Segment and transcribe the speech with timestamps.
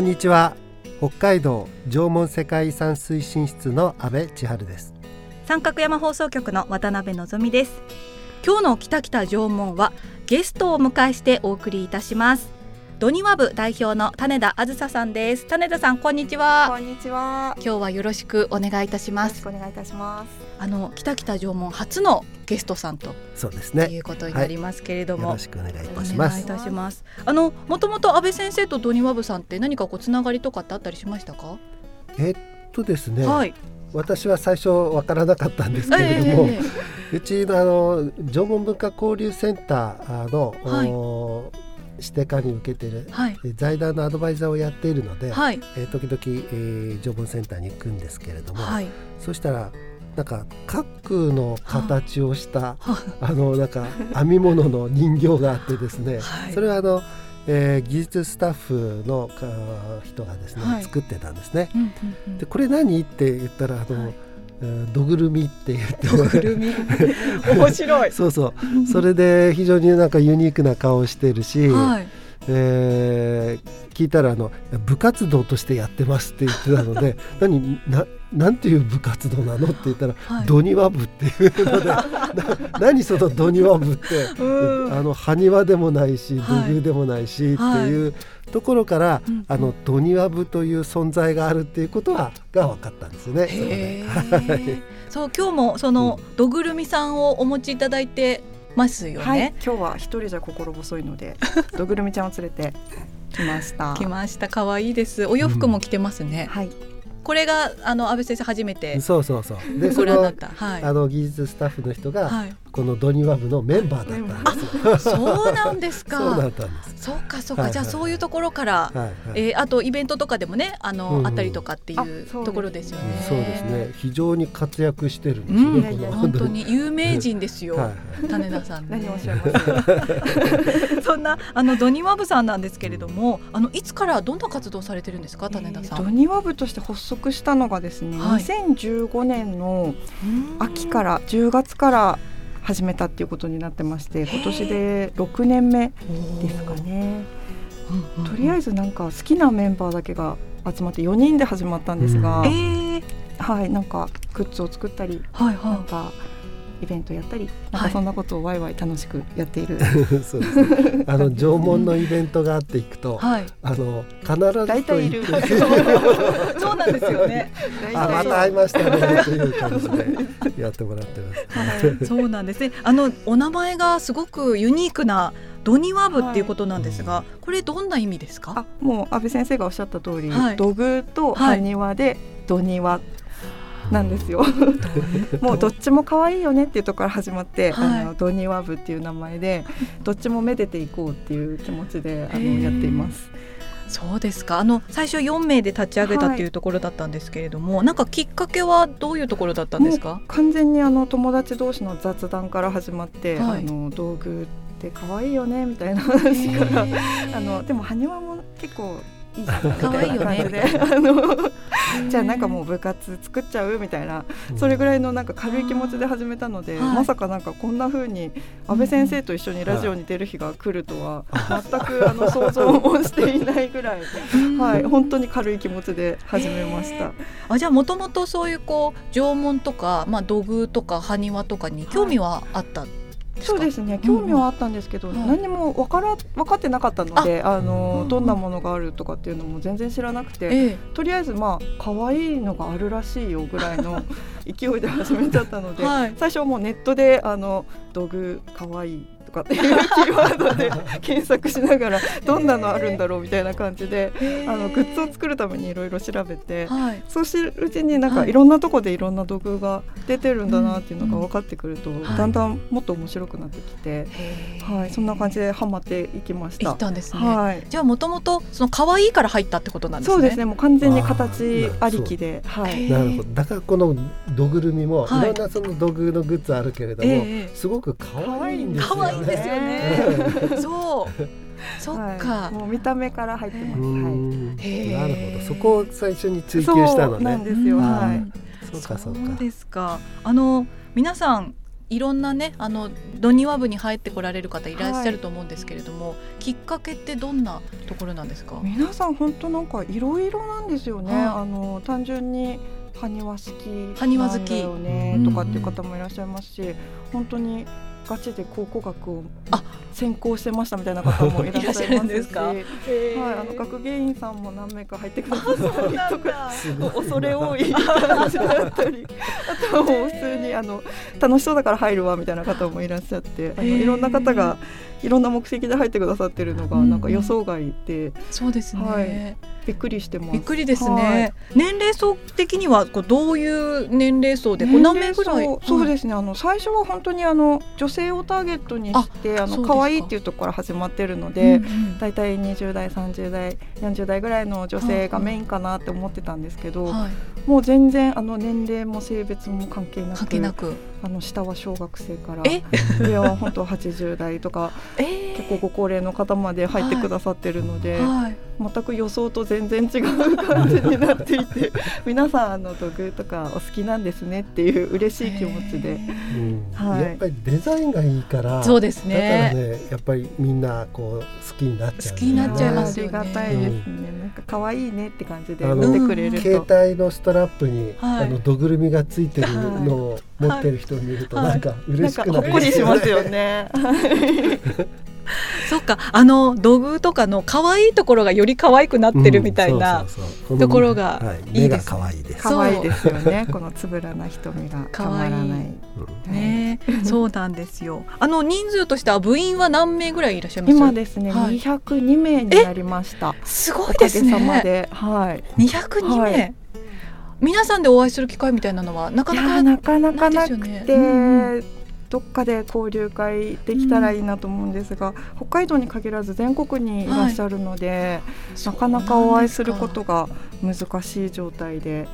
[0.00, 0.56] こんにちは。
[0.96, 4.94] 北海道縄文世界遺産推進室の阿部千春です。
[5.44, 7.82] 三角山放送局の渡辺のぞみです。
[8.42, 9.92] 今日の北北縄文は
[10.24, 12.48] ゲストをお迎えしてお送りいたします。
[13.00, 15.46] ドニワ部代表の種田あずささんです。
[15.46, 16.66] 種田さんこんにちは。
[16.68, 17.54] こんにちは。
[17.56, 19.38] 今日はよろしくお願いいたします。
[19.38, 20.28] よろしくお願いいたします。
[20.58, 23.86] あの北北縄文初のゲストさんとそうですね。
[23.86, 26.14] いうことになりますけれども、はい、よろしくお願いいたします。
[26.14, 27.02] お願いいたします。
[27.24, 31.56] あのもともと安倍先生とドニワ部さんって何かこうつながりとかってあったりしましたか？
[32.18, 32.34] えっ
[32.70, 33.54] とですね、はい、
[33.94, 41.59] 私は最初わからなかったんですけれども、えー、うちのあの縄文文化交流センターの、はい
[42.00, 46.18] 指定管理を受けている、はい、財団のアドバイザーをやっているので、はい、えー、時々、
[46.52, 48.86] えー、縄文センターに行くんですけれども、はい、
[49.18, 49.72] そしたら
[50.16, 52.76] なんか核の形をした、
[53.20, 56.20] あのなんか編み物の人形があってですね、
[56.52, 57.02] それはあの
[57.46, 59.30] えー、技術スタッフの
[60.04, 61.70] 人がですね、作ってたんですね。
[62.38, 63.00] でこれ何？
[63.00, 64.12] って言ったらあの、
[64.92, 66.74] ドグルミって言ってドグルミ。
[67.56, 68.12] 面白い。
[68.12, 68.86] そうそう。
[68.86, 72.06] それで非常になんかユニークな顔をしてるし、はい、
[72.48, 74.50] えー、聞いたらあの
[74.86, 81.90] 部活動としてやってますって言ってたので 何ななんていう部活動なのって言ったら、はい、ドニワ部っていうので
[82.80, 84.06] 何そのドニワ部って。
[84.92, 88.14] あの埴輪でもないし土偶でもないし、っていう
[88.50, 94.04] ところから、あのドニワ部という存在があるっていうことはが分かったんですよね。
[95.08, 98.42] そう今日もその、どぐるみさんをお持ちいただいて
[98.76, 101.36] ますよね、はい、今日は一人じゃ心細いので
[101.76, 102.72] どぐるみちゃんを連れて
[103.32, 103.94] 来ました。
[103.94, 104.48] 来ました。
[104.48, 105.26] 可愛いです。
[105.26, 106.70] お洋服も着てますね、うん、はい。
[107.22, 109.78] これがあの安倍先生初めてそうそうそう。
[109.78, 110.34] でその、はい、
[110.82, 115.16] あの技術スタッフの人が、はい、このドニワ部のメンバーだったんですよ。
[115.16, 116.18] そうなんですか。
[116.18, 117.04] そうだったんです。
[117.04, 123.24] そうかそうか、はいはい、じゃあそういうところから、はいはい、えー、あとイベントとかでもねあの、うんうん、あったりとかっていうところですよね。
[123.28, 123.92] そうですね。
[123.96, 126.06] 非常に活躍してるんですよね。
[126.06, 127.76] うん、本当に有名人ですよ。
[127.76, 127.92] は
[128.22, 128.98] い、種田さん、ね。
[128.98, 129.44] 何をおっしゃいま
[130.98, 131.00] す？
[131.02, 135.98] そんなあのドニワ部さんなんですけれども、あのいつからどんな活動されてるんですか、種田さん？
[135.98, 139.94] えー、ドニワ部として発足したのがですね、はい、2015年の
[140.58, 142.18] 秋から10月から
[142.62, 145.88] 始めたっていうことになってまして今年で6年目
[146.40, 147.24] ですかね。
[148.24, 153.02] とりあえずなんか好きなメンバーだけが集まって4人で始まったんですが、うん、
[153.38, 156.12] はいなんかグッズを作ったり、はいはい、なんか
[156.82, 159.78] イベントやったりなんかそんなことをわいわい楽しくやっている、
[160.24, 161.04] そうですね。
[161.06, 165.24] あの 縄文のイベントがあっていくと、はい、あの必ずと言って
[166.58, 167.52] そうなんですよね。
[167.94, 172.72] あまた会いましたねという感じでやってもらってます、はい、そうなんですね。
[172.82, 175.32] あのお名前がすごくユニークな
[175.64, 178.64] ドニワ部っていうことなんですが、はい、これどんな意味ですか？
[178.80, 182.16] もう安倍先生がおっしゃった通り、はい、土偶と埴輪で
[182.46, 183.00] ドニワ
[183.90, 184.44] なんですよ。
[185.40, 189.64] もうどっちも可愛いよねっていうところから始まって、はい、あのドニワ部っていう名前で
[190.04, 193.30] どっちもめでていこうっていう気持ちであのやっています。
[193.88, 194.60] そうですか。
[194.60, 200.20] あの最初4名で立ち上げたっていうところだったんですけれども、はい、なんかきっかけはどういうところだったんですか？
[200.28, 204.46] 完全にあの友達同士の雑談から始まって、はい、あの道具っ
[204.78, 206.86] て可愛いよねみたいな話から
[207.34, 209.00] あのでも埴輪も結構
[209.80, 210.44] 可愛いよね。
[210.44, 211.50] であの
[212.08, 214.24] じゃあなんかもう部活作っちゃうみたいな
[214.56, 218.30] それぐらいのなんか軽い気持ちで始めたので、まさかなんかこんな風に
[218.66, 224.00] 安倍先生と一緒にラジオに出る日が来るとは全くあの想像もしていないぐらい、
[224.58, 227.12] はい、本当に軽い気持ちで始めました。
[227.48, 232.99] あじゃあもともとそういうこう縄文とか、まあ、土偶とか埴輪とかに興味はあった、はい
[233.40, 233.98] そうですね。
[234.02, 244.02] 興味はあったんですけど、うん、何も分から分かってなかったのであの、どんなものがあるとかっていうのも全然知らなくて、ええ、とりあえずまあ可愛いのがあるらしいよぐらいの
[244.44, 250.70] 勢いで始めちゃったので、はい、最初はもうネットであの道具可愛いとかっていうキーワードで
[251.00, 254.12] 検索しながらどんなのあるんだろうみたいな感じで
[254.46, 258.32] あのグッズを作るためにいろいろ調べて、はい、そうしてるうちになんかい。
[258.32, 264.06] ろんなとこでいろんな道具が出てるんだなっていうのが分かってくると、だんだんもっと面白くなってきて、
[264.62, 266.74] はい、そんな感じでハマっていきました。
[266.74, 270.14] たんですね、はい、じゃあもともとその可愛いから入ったってことなんですね。
[270.14, 270.44] そうですね。
[270.44, 273.28] もう完全に形ありきで、はい、なるほど。
[273.34, 273.94] だからこの
[274.36, 279.02] どぐるみも、い、ろんなその道具のグッズあるけれども、すごく可愛いんですよね。
[279.02, 280.56] 可愛いですよね。
[280.62, 281.28] そう。
[281.78, 283.80] そっか、はい、もう見た目から入ってます。
[283.82, 287.24] はい、なるほど、そこを最初に追求したのね。
[287.24, 287.76] なんですよ。
[287.78, 288.40] はい。
[288.72, 289.26] そうかそうか。
[289.26, 289.98] そうですか。
[290.24, 291.54] あの皆さん
[291.90, 298.60] いろんなねあのドニワ部に入ってこられる方いらっしゃると思うんですけれども、はい、きっかけってどんなところなんですか？
[298.62, 302.60] 皆さん本当なんかいろいろなんですよね、はい、あの単純に
[302.94, 303.66] 埴輪好き。
[304.18, 306.74] なんだよねとかっていう方もいらっしゃいますし、
[307.12, 307.66] 本当に
[308.06, 309.24] ガチで考古学を
[309.92, 312.34] 専攻してましたみたいな方もいらっしゃいますし。
[312.34, 312.56] はい、
[313.40, 316.50] あの学芸員さんも何名か入ってくださったりとか
[316.94, 317.72] 恐れ多い。
[317.72, 319.06] 感じだったり。
[319.06, 320.82] あとはもう普通にあの
[321.20, 324.56] 楽しそうだから入るわみたいな方もいらっしゃってあのいろんな方が
[325.02, 330.32] いろんな目的で入ってくださってるのがなんか予想外で、そうですね、はい、びっくりしてます。
[330.32, 335.58] びっくりですね、はい、年齢層的にはこうどういう年齢層でこう何名ぐらい？
[335.66, 341.60] そうですね、あの最初は本当にあの女性をターゲットにしてあの可愛いっていうところから始まってるので
[342.00, 342.44] 大体、うん。
[342.44, 350.74] うん、20代30代40代ぐらいの女性がメインかなって思ってたんですけど、はい、もう全然あの年齢も性別も関係なく関係なく。
[351.02, 352.42] あの下は小学生から
[353.00, 358.40] 上は本当80代とか、えー、結構ご高齢の方まで入ってくださってるので、はい。
[358.60, 361.72] はい、全く予想と全然違う感じになっていて
[362.04, 365.98] 皆さんあの土偶とかお好きなんですねっていう嬉しい気持ちで、
[366.74, 369.14] はい、やっぱりデザインがいいからそうですね。
[369.14, 373.18] だからねやっぱりみんなこう好きになっちゃう、好きになっちゃいますよね。
[373.18, 376.42] ありがたいですね、うん、なんか可愛いねって感じで見てくれると。
[376.42, 379.48] 携帯のストラップに、はい、あの土ぐるみがついてる
[379.84, 383.68] のを持ってる人を見るとなんか嬉しくなる、ほっこりしますよね
[385.68, 390.04] そっかあの土偶とかの可愛いところがより可愛くなってるみたいな
[390.58, 391.86] ところがいいです。
[391.88, 392.42] 可愛いです。
[392.42, 393.46] 可愛いですよね。
[393.50, 395.72] このつぶらな瞳がたまらない。
[396.26, 398.04] ね、そうなんですよ。
[398.18, 400.76] あの人数としては部員は何名ぐらいいらっしゃいます？
[400.76, 403.34] 今ですね、二百二名になりました。
[403.44, 404.32] すごいですね。
[404.90, 405.44] はい。
[405.56, 406.54] 二百二名。
[407.40, 411.80] 皆さんでお会いする機会みたいなのはなかなかなかなかなくて。
[412.10, 418.20] どっかで交流会できたらいいなと思うんですが、うん、北海道に限らず全国にいらっしゃるので、
[418.52, 420.28] はい、なかなかお会いすることが
[420.60, 422.08] 難しい状態で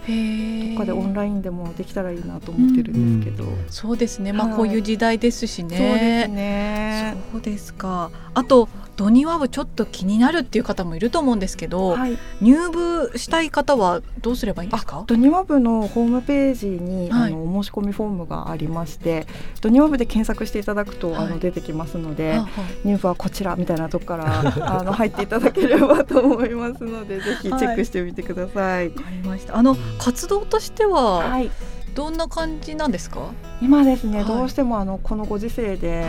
[0.69, 7.17] どっかでオンラインでもできたらいいなと思ってるんですけど、うん、そうですね、まあ、こういう時代ですしね、そうですね。
[7.33, 8.11] そうですか。
[8.35, 15.05] あとドニワ部ちょっと気になるっていう方もいると思うんですけど、はい、入部したい方はどうすればいいんですか？
[15.07, 19.27] ドニワ部のホームページに、はい、あのお申し込みフォームがありまして
[19.61, 22.41] ドニワ部で検索していただくと、はい、あの出てきますので、
[22.85, 24.41] 入部はこちらみたいなとこから
[24.79, 28.89] あの入っていただければと思いますのでぜひチェックしてみてください。
[28.89, 29.57] わ、かりました。
[29.57, 31.51] あの活動としては、はい。
[31.95, 33.31] どんな感じなんですか？
[33.63, 36.05] 今ですね、どうしてもあのこのご時世で、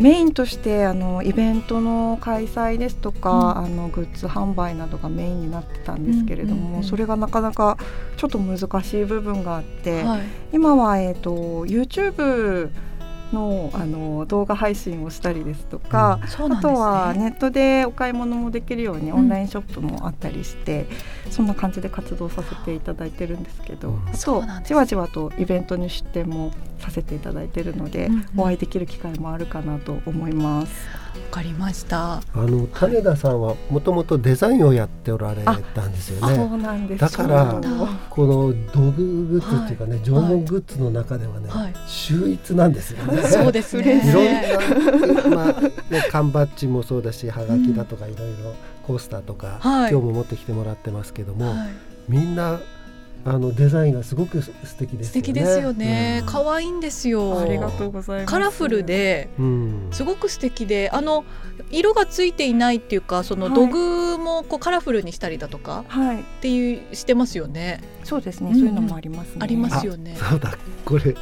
[0.00, 7.76] メインとしてあのイベントの開催ですとか、うん、あのグッズ販売などがメインになってたんですけれども、うんうんうん、それがなかなか
[8.16, 12.70] ちょっと難しい部分があって、はい、今は、えーと、YouTube
[13.32, 20.86] のあの動画配信をしたりですとか、うんね、あとはネットでお買い物もできるようにオンラインショップもあったりして、
[21.26, 30.72] うん、そんな感じで活動させていただいてるんですけど、あとじわじわとイベントに出店もさせていただいてるので、うんうん、お会いできる機会もあるかなと思います。
[31.12, 32.14] わかりました。
[32.14, 36.34] あの種田さんはもともとデザインをやっておられたんですよね。
[36.34, 37.00] そうなんです。
[37.00, 37.60] だから
[38.08, 43.19] この道具グッズっていうかね、はい、縄文グッズの中ではね、はい、秀逸なんですよね。
[43.28, 44.02] そうですね。
[44.08, 44.22] いろ
[45.06, 48.54] んなまあね缶バッジもそうだし、はがきだとかいろいろ
[48.86, 51.68] コースターとか、はい、今日も持ってきてもらってますけども、はい、
[52.08, 52.60] みんな
[53.24, 56.22] あのデザインがすごく素敵です、ね、素敵ですよね。
[56.26, 57.38] 可、う、愛、ん、いんですよ。
[57.38, 58.32] ありがとうございます。
[58.32, 61.24] カラフルで、うん、すごく素敵で、あの
[61.70, 67.82] 色がついていないっていうか、その土偶もこうカラフルにしたりだとか、はい、っていうしてますよね。
[68.04, 68.52] そうですね。
[68.54, 69.36] そういうのもありますね。
[69.40, 70.16] ありますよね。
[70.16, 70.56] そうだ。
[70.86, 71.14] これ